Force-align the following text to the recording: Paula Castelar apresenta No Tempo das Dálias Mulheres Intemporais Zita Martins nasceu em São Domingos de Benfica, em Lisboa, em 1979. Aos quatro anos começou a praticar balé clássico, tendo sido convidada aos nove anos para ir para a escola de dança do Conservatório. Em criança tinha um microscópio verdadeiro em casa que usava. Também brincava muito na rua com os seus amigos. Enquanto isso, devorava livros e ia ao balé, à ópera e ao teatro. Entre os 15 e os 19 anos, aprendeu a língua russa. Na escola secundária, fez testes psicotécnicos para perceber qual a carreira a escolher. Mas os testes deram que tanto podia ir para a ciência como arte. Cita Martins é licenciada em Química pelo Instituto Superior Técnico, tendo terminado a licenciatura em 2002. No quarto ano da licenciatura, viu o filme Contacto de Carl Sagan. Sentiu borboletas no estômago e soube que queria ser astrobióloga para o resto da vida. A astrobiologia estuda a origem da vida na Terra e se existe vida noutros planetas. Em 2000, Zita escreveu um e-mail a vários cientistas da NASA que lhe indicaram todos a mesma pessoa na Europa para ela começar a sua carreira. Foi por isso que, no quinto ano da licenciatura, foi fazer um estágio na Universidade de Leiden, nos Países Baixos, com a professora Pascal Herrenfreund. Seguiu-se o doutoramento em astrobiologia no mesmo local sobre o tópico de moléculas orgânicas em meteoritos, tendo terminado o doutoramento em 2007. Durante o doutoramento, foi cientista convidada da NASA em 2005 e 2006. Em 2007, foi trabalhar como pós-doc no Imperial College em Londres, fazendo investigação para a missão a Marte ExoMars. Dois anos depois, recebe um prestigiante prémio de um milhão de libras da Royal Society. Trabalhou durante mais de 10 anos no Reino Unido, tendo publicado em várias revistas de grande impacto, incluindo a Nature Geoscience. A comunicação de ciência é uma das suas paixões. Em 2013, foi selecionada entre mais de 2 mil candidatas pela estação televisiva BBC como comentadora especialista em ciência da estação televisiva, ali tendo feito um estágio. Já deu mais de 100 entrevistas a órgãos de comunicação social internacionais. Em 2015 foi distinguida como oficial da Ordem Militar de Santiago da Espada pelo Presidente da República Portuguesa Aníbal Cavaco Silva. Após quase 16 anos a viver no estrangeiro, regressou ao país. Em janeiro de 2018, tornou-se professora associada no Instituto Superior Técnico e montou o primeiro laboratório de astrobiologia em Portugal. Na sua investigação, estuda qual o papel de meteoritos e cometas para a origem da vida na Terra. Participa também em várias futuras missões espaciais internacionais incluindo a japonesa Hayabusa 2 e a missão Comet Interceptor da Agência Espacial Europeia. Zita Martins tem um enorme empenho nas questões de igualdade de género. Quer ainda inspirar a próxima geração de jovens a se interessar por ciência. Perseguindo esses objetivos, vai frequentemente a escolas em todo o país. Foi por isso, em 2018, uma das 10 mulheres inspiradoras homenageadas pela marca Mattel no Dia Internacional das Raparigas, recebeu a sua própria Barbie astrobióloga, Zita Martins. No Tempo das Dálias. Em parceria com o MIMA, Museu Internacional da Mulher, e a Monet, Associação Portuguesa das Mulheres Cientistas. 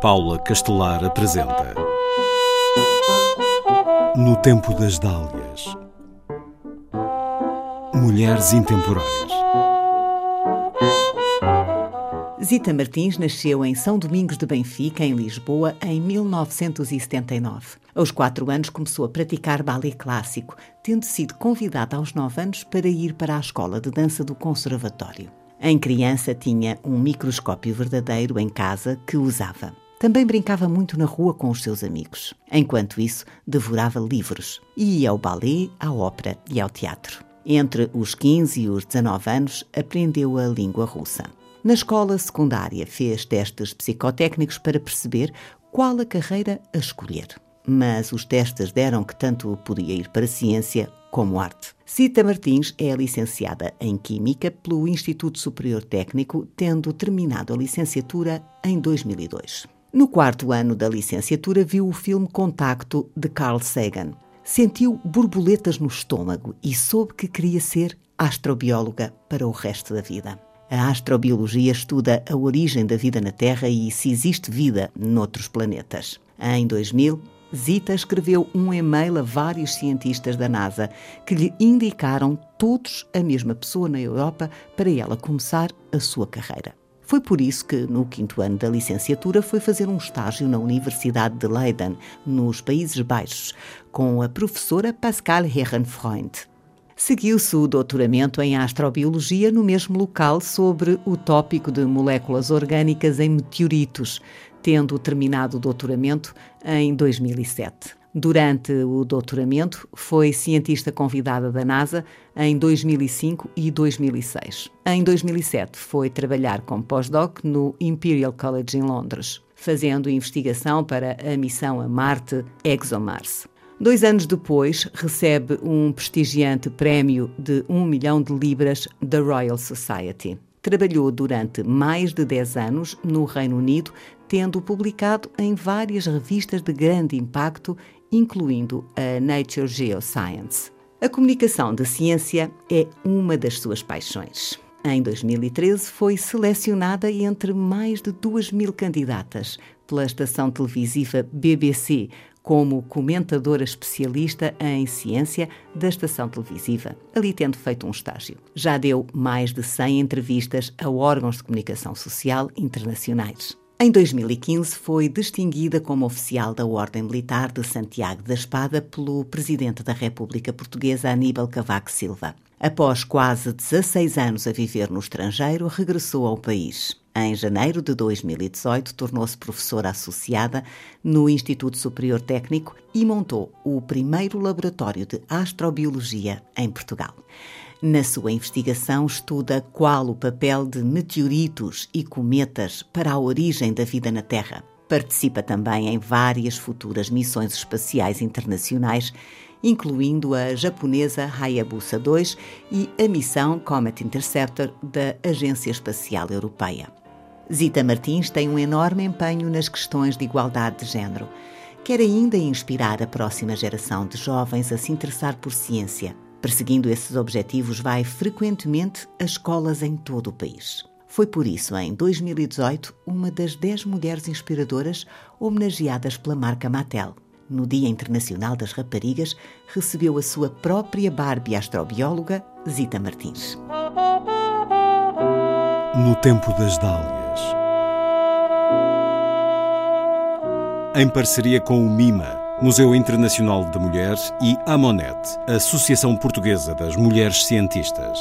Paula 0.00 0.38
Castelar 0.38 1.02
apresenta 1.02 1.74
No 4.14 4.36
Tempo 4.36 4.74
das 4.74 4.98
Dálias 4.98 5.74
Mulheres 7.94 8.52
Intemporais 8.52 9.06
Zita 12.44 12.74
Martins 12.74 13.16
nasceu 13.16 13.64
em 13.64 13.74
São 13.74 13.98
Domingos 13.98 14.36
de 14.36 14.44
Benfica, 14.44 15.02
em 15.02 15.14
Lisboa, 15.14 15.74
em 15.82 15.98
1979. 15.98 17.78
Aos 17.94 18.10
quatro 18.10 18.50
anos 18.50 18.68
começou 18.68 19.06
a 19.06 19.08
praticar 19.08 19.62
balé 19.62 19.92
clássico, 19.92 20.56
tendo 20.82 21.06
sido 21.06 21.34
convidada 21.36 21.96
aos 21.96 22.12
nove 22.12 22.42
anos 22.42 22.62
para 22.64 22.86
ir 22.86 23.14
para 23.14 23.34
a 23.36 23.40
escola 23.40 23.80
de 23.80 23.90
dança 23.90 24.22
do 24.22 24.34
Conservatório. 24.34 25.30
Em 25.58 25.78
criança 25.78 26.34
tinha 26.34 26.78
um 26.84 26.98
microscópio 26.98 27.74
verdadeiro 27.74 28.38
em 28.38 28.48
casa 28.48 29.00
que 29.06 29.16
usava. 29.16 29.85
Também 29.98 30.26
brincava 30.26 30.68
muito 30.68 30.98
na 30.98 31.06
rua 31.06 31.32
com 31.32 31.48
os 31.48 31.62
seus 31.62 31.82
amigos. 31.82 32.34
Enquanto 32.52 33.00
isso, 33.00 33.24
devorava 33.46 33.98
livros 33.98 34.60
e 34.76 35.00
ia 35.00 35.10
ao 35.10 35.18
balé, 35.18 35.70
à 35.80 35.90
ópera 35.90 36.36
e 36.50 36.60
ao 36.60 36.68
teatro. 36.68 37.24
Entre 37.44 37.88
os 37.94 38.14
15 38.14 38.60
e 38.60 38.68
os 38.68 38.84
19 38.84 39.30
anos, 39.30 39.64
aprendeu 39.74 40.36
a 40.36 40.46
língua 40.46 40.84
russa. 40.84 41.24
Na 41.64 41.72
escola 41.72 42.18
secundária, 42.18 42.86
fez 42.86 43.24
testes 43.24 43.72
psicotécnicos 43.72 44.58
para 44.58 44.78
perceber 44.78 45.32
qual 45.72 45.98
a 45.98 46.04
carreira 46.04 46.60
a 46.74 46.78
escolher. 46.78 47.28
Mas 47.66 48.12
os 48.12 48.24
testes 48.24 48.72
deram 48.72 49.02
que 49.02 49.16
tanto 49.16 49.56
podia 49.64 49.94
ir 49.94 50.08
para 50.10 50.24
a 50.24 50.28
ciência 50.28 50.90
como 51.10 51.40
arte. 51.40 51.74
Cita 51.84 52.22
Martins 52.22 52.74
é 52.78 52.94
licenciada 52.94 53.72
em 53.80 53.96
Química 53.96 54.50
pelo 54.50 54.86
Instituto 54.86 55.38
Superior 55.38 55.82
Técnico, 55.82 56.46
tendo 56.54 56.92
terminado 56.92 57.54
a 57.54 57.56
licenciatura 57.56 58.42
em 58.62 58.78
2002. 58.78 59.75
No 59.96 60.08
quarto 60.08 60.52
ano 60.52 60.76
da 60.76 60.90
licenciatura, 60.90 61.64
viu 61.64 61.88
o 61.88 61.92
filme 61.92 62.28
Contacto 62.28 63.08
de 63.16 63.30
Carl 63.30 63.58
Sagan. 63.60 64.10
Sentiu 64.44 65.00
borboletas 65.02 65.78
no 65.78 65.86
estômago 65.86 66.54
e 66.62 66.74
soube 66.74 67.14
que 67.14 67.26
queria 67.26 67.62
ser 67.62 67.96
astrobióloga 68.18 69.14
para 69.26 69.48
o 69.48 69.50
resto 69.50 69.94
da 69.94 70.02
vida. 70.02 70.38
A 70.70 70.90
astrobiologia 70.90 71.72
estuda 71.72 72.22
a 72.30 72.36
origem 72.36 72.84
da 72.84 72.94
vida 72.94 73.22
na 73.22 73.32
Terra 73.32 73.70
e 73.70 73.90
se 73.90 74.10
existe 74.10 74.50
vida 74.50 74.90
noutros 74.94 75.48
planetas. 75.48 76.20
Em 76.38 76.66
2000, 76.66 77.18
Zita 77.56 77.94
escreveu 77.94 78.46
um 78.54 78.74
e-mail 78.74 79.16
a 79.16 79.22
vários 79.22 79.76
cientistas 79.76 80.36
da 80.36 80.46
NASA 80.46 80.90
que 81.24 81.34
lhe 81.34 81.54
indicaram 81.58 82.38
todos 82.58 83.06
a 83.14 83.20
mesma 83.20 83.54
pessoa 83.54 83.88
na 83.88 83.98
Europa 83.98 84.50
para 84.76 84.90
ela 84.90 85.16
começar 85.16 85.70
a 85.90 85.98
sua 85.98 86.26
carreira. 86.26 86.74
Foi 87.06 87.20
por 87.20 87.40
isso 87.40 87.64
que, 87.64 87.76
no 87.86 88.04
quinto 88.04 88.42
ano 88.42 88.58
da 88.58 88.68
licenciatura, 88.68 89.40
foi 89.40 89.60
fazer 89.60 89.88
um 89.88 89.96
estágio 89.96 90.48
na 90.48 90.58
Universidade 90.58 91.36
de 91.36 91.46
Leiden, 91.46 91.96
nos 92.26 92.60
Países 92.60 93.00
Baixos, 93.00 93.54
com 93.92 94.20
a 94.22 94.28
professora 94.28 94.92
Pascal 94.92 95.44
Herrenfreund. 95.44 96.32
Seguiu-se 96.96 97.54
o 97.54 97.68
doutoramento 97.68 98.42
em 98.42 98.56
astrobiologia 98.56 99.52
no 99.52 99.62
mesmo 99.62 99.96
local 99.96 100.40
sobre 100.40 100.98
o 101.04 101.16
tópico 101.16 101.70
de 101.70 101.84
moléculas 101.84 102.50
orgânicas 102.50 103.20
em 103.20 103.28
meteoritos, 103.28 104.20
tendo 104.60 104.98
terminado 104.98 105.58
o 105.58 105.60
doutoramento 105.60 106.34
em 106.64 106.92
2007. 106.92 107.94
Durante 108.18 108.72
o 108.72 109.04
doutoramento, 109.04 109.86
foi 109.92 110.32
cientista 110.32 110.90
convidada 110.90 111.52
da 111.52 111.62
NASA 111.66 112.02
em 112.34 112.56
2005 112.56 113.50
e 113.54 113.70
2006. 113.70 114.70
Em 114.86 115.04
2007, 115.04 115.78
foi 115.78 116.08
trabalhar 116.08 116.62
como 116.62 116.82
pós-doc 116.82 117.40
no 117.44 117.74
Imperial 117.78 118.32
College 118.32 118.78
em 118.78 118.80
Londres, 118.80 119.42
fazendo 119.54 120.08
investigação 120.08 120.82
para 120.82 121.14
a 121.30 121.36
missão 121.36 121.78
a 121.78 121.86
Marte 121.86 122.42
ExoMars. 122.64 123.46
Dois 123.78 124.02
anos 124.02 124.24
depois, 124.24 124.88
recebe 124.94 125.58
um 125.62 125.92
prestigiante 125.92 126.70
prémio 126.70 127.30
de 127.38 127.66
um 127.68 127.84
milhão 127.84 128.22
de 128.22 128.32
libras 128.32 128.88
da 129.02 129.20
Royal 129.20 129.58
Society. 129.58 130.38
Trabalhou 130.66 131.12
durante 131.12 131.62
mais 131.62 132.12
de 132.12 132.24
10 132.24 132.56
anos 132.56 132.98
no 133.04 133.24
Reino 133.24 133.56
Unido, 133.56 133.92
tendo 134.26 134.60
publicado 134.60 135.30
em 135.38 135.54
várias 135.54 136.06
revistas 136.06 136.60
de 136.60 136.72
grande 136.72 137.14
impacto, 137.14 137.76
incluindo 138.10 138.84
a 138.96 139.20
Nature 139.20 139.68
Geoscience. 139.68 140.72
A 141.00 141.08
comunicação 141.08 141.72
de 141.72 141.84
ciência 141.84 142.50
é 142.68 142.84
uma 143.04 143.36
das 143.36 143.60
suas 143.60 143.80
paixões. 143.80 144.58
Em 144.84 145.00
2013, 145.00 145.88
foi 145.88 146.16
selecionada 146.16 147.08
entre 147.12 147.54
mais 147.54 148.02
de 148.02 148.10
2 148.10 148.50
mil 148.50 148.72
candidatas 148.72 149.58
pela 149.86 150.04
estação 150.04 150.50
televisiva 150.50 151.24
BBC 151.32 152.08
como 152.46 152.80
comentadora 152.82 153.64
especialista 153.64 154.54
em 154.60 154.86
ciência 154.86 155.48
da 155.74 155.88
estação 155.88 156.28
televisiva, 156.28 156.94
ali 157.12 157.32
tendo 157.32 157.56
feito 157.56 157.84
um 157.84 157.90
estágio. 157.90 158.36
Já 158.54 158.78
deu 158.78 159.04
mais 159.12 159.52
de 159.52 159.64
100 159.64 159.98
entrevistas 159.98 160.72
a 160.78 160.88
órgãos 160.88 161.38
de 161.38 161.42
comunicação 161.42 161.92
social 161.96 162.48
internacionais. 162.56 163.58
Em 163.80 163.90
2015 163.90 164.76
foi 164.76 165.08
distinguida 165.08 165.80
como 165.80 166.06
oficial 166.06 166.54
da 166.54 166.64
Ordem 166.64 167.02
Militar 167.02 167.50
de 167.50 167.66
Santiago 167.66 168.22
da 168.22 168.34
Espada 168.34 168.80
pelo 168.80 169.24
Presidente 169.24 169.82
da 169.82 169.92
República 169.92 170.52
Portuguesa 170.52 171.10
Aníbal 171.10 171.48
Cavaco 171.48 171.90
Silva. 171.90 172.36
Após 172.58 173.04
quase 173.04 173.52
16 173.52 174.16
anos 174.16 174.46
a 174.46 174.52
viver 174.52 174.90
no 174.90 174.98
estrangeiro, 174.98 175.66
regressou 175.66 176.26
ao 176.26 176.38
país. 176.38 176.96
Em 177.14 177.34
janeiro 177.34 177.82
de 177.82 177.94
2018, 177.94 178.94
tornou-se 178.94 179.36
professora 179.36 179.90
associada 179.90 180.64
no 181.04 181.28
Instituto 181.28 181.76
Superior 181.76 182.20
Técnico 182.20 182.74
e 182.94 183.04
montou 183.04 183.52
o 183.62 183.80
primeiro 183.82 184.38
laboratório 184.38 185.04
de 185.04 185.20
astrobiologia 185.28 186.42
em 186.56 186.70
Portugal. 186.70 187.14
Na 187.82 188.02
sua 188.02 188.32
investigação, 188.32 189.04
estuda 189.04 189.60
qual 189.60 190.08
o 190.08 190.14
papel 190.14 190.64
de 190.66 190.82
meteoritos 190.82 191.90
e 191.92 192.02
cometas 192.02 192.82
para 192.82 193.12
a 193.12 193.18
origem 193.18 193.72
da 193.74 193.84
vida 193.84 194.10
na 194.10 194.22
Terra. 194.22 194.64
Participa 194.88 195.42
também 195.42 195.88
em 195.88 195.98
várias 195.98 196.56
futuras 196.56 197.10
missões 197.10 197.52
espaciais 197.54 198.22
internacionais 198.22 199.12
incluindo 199.62 200.34
a 200.34 200.54
japonesa 200.54 201.30
Hayabusa 201.40 201.98
2 201.98 202.36
e 202.70 202.88
a 203.02 203.08
missão 203.08 203.58
Comet 203.58 204.04
Interceptor 204.04 204.72
da 204.82 205.16
Agência 205.28 205.70
Espacial 205.70 206.28
Europeia. 206.30 206.88
Zita 207.52 207.82
Martins 207.82 208.28
tem 208.28 208.48
um 208.48 208.58
enorme 208.58 209.04
empenho 209.04 209.48
nas 209.48 209.68
questões 209.68 210.16
de 210.16 210.24
igualdade 210.24 210.84
de 210.84 210.86
género. 210.86 211.28
Quer 211.84 212.00
ainda 212.00 212.36
inspirar 212.36 213.00
a 213.02 213.06
próxima 213.06 213.54
geração 213.54 214.06
de 214.06 214.16
jovens 214.16 214.72
a 214.72 214.78
se 214.78 214.90
interessar 214.90 215.36
por 215.36 215.52
ciência. 215.52 216.16
Perseguindo 216.42 216.90
esses 216.90 217.16
objetivos, 217.16 217.80
vai 217.80 218.02
frequentemente 218.04 219.08
a 219.20 219.24
escolas 219.24 219.82
em 219.82 219.96
todo 219.96 220.28
o 220.28 220.32
país. 220.32 220.84
Foi 221.16 221.26
por 221.26 221.46
isso, 221.46 221.74
em 221.78 221.94
2018, 221.94 222.94
uma 223.06 223.30
das 223.30 223.56
10 223.56 223.86
mulheres 223.86 224.28
inspiradoras 224.28 225.06
homenageadas 225.40 226.18
pela 226.18 226.36
marca 226.36 226.68
Mattel 226.68 227.16
no 227.48 227.66
Dia 227.66 227.88
Internacional 227.88 228.54
das 228.54 228.72
Raparigas, 228.72 229.34
recebeu 229.72 230.18
a 230.18 230.22
sua 230.22 230.50
própria 230.50 231.10
Barbie 231.10 231.56
astrobióloga, 231.56 232.44
Zita 232.68 232.98
Martins. 232.98 233.58
No 235.94 236.14
Tempo 236.16 236.52
das 236.58 236.76
Dálias. 236.76 237.40
Em 240.94 241.08
parceria 241.08 241.62
com 241.62 241.82
o 241.82 241.88
MIMA, 241.88 242.38
Museu 242.60 242.94
Internacional 242.94 243.64
da 243.70 243.80
Mulher, 243.80 244.18
e 244.42 244.54
a 244.66 244.76
Monet, 244.76 245.16
Associação 245.48 246.14
Portuguesa 246.14 246.74
das 246.74 246.94
Mulheres 246.94 247.46
Cientistas. 247.46 248.18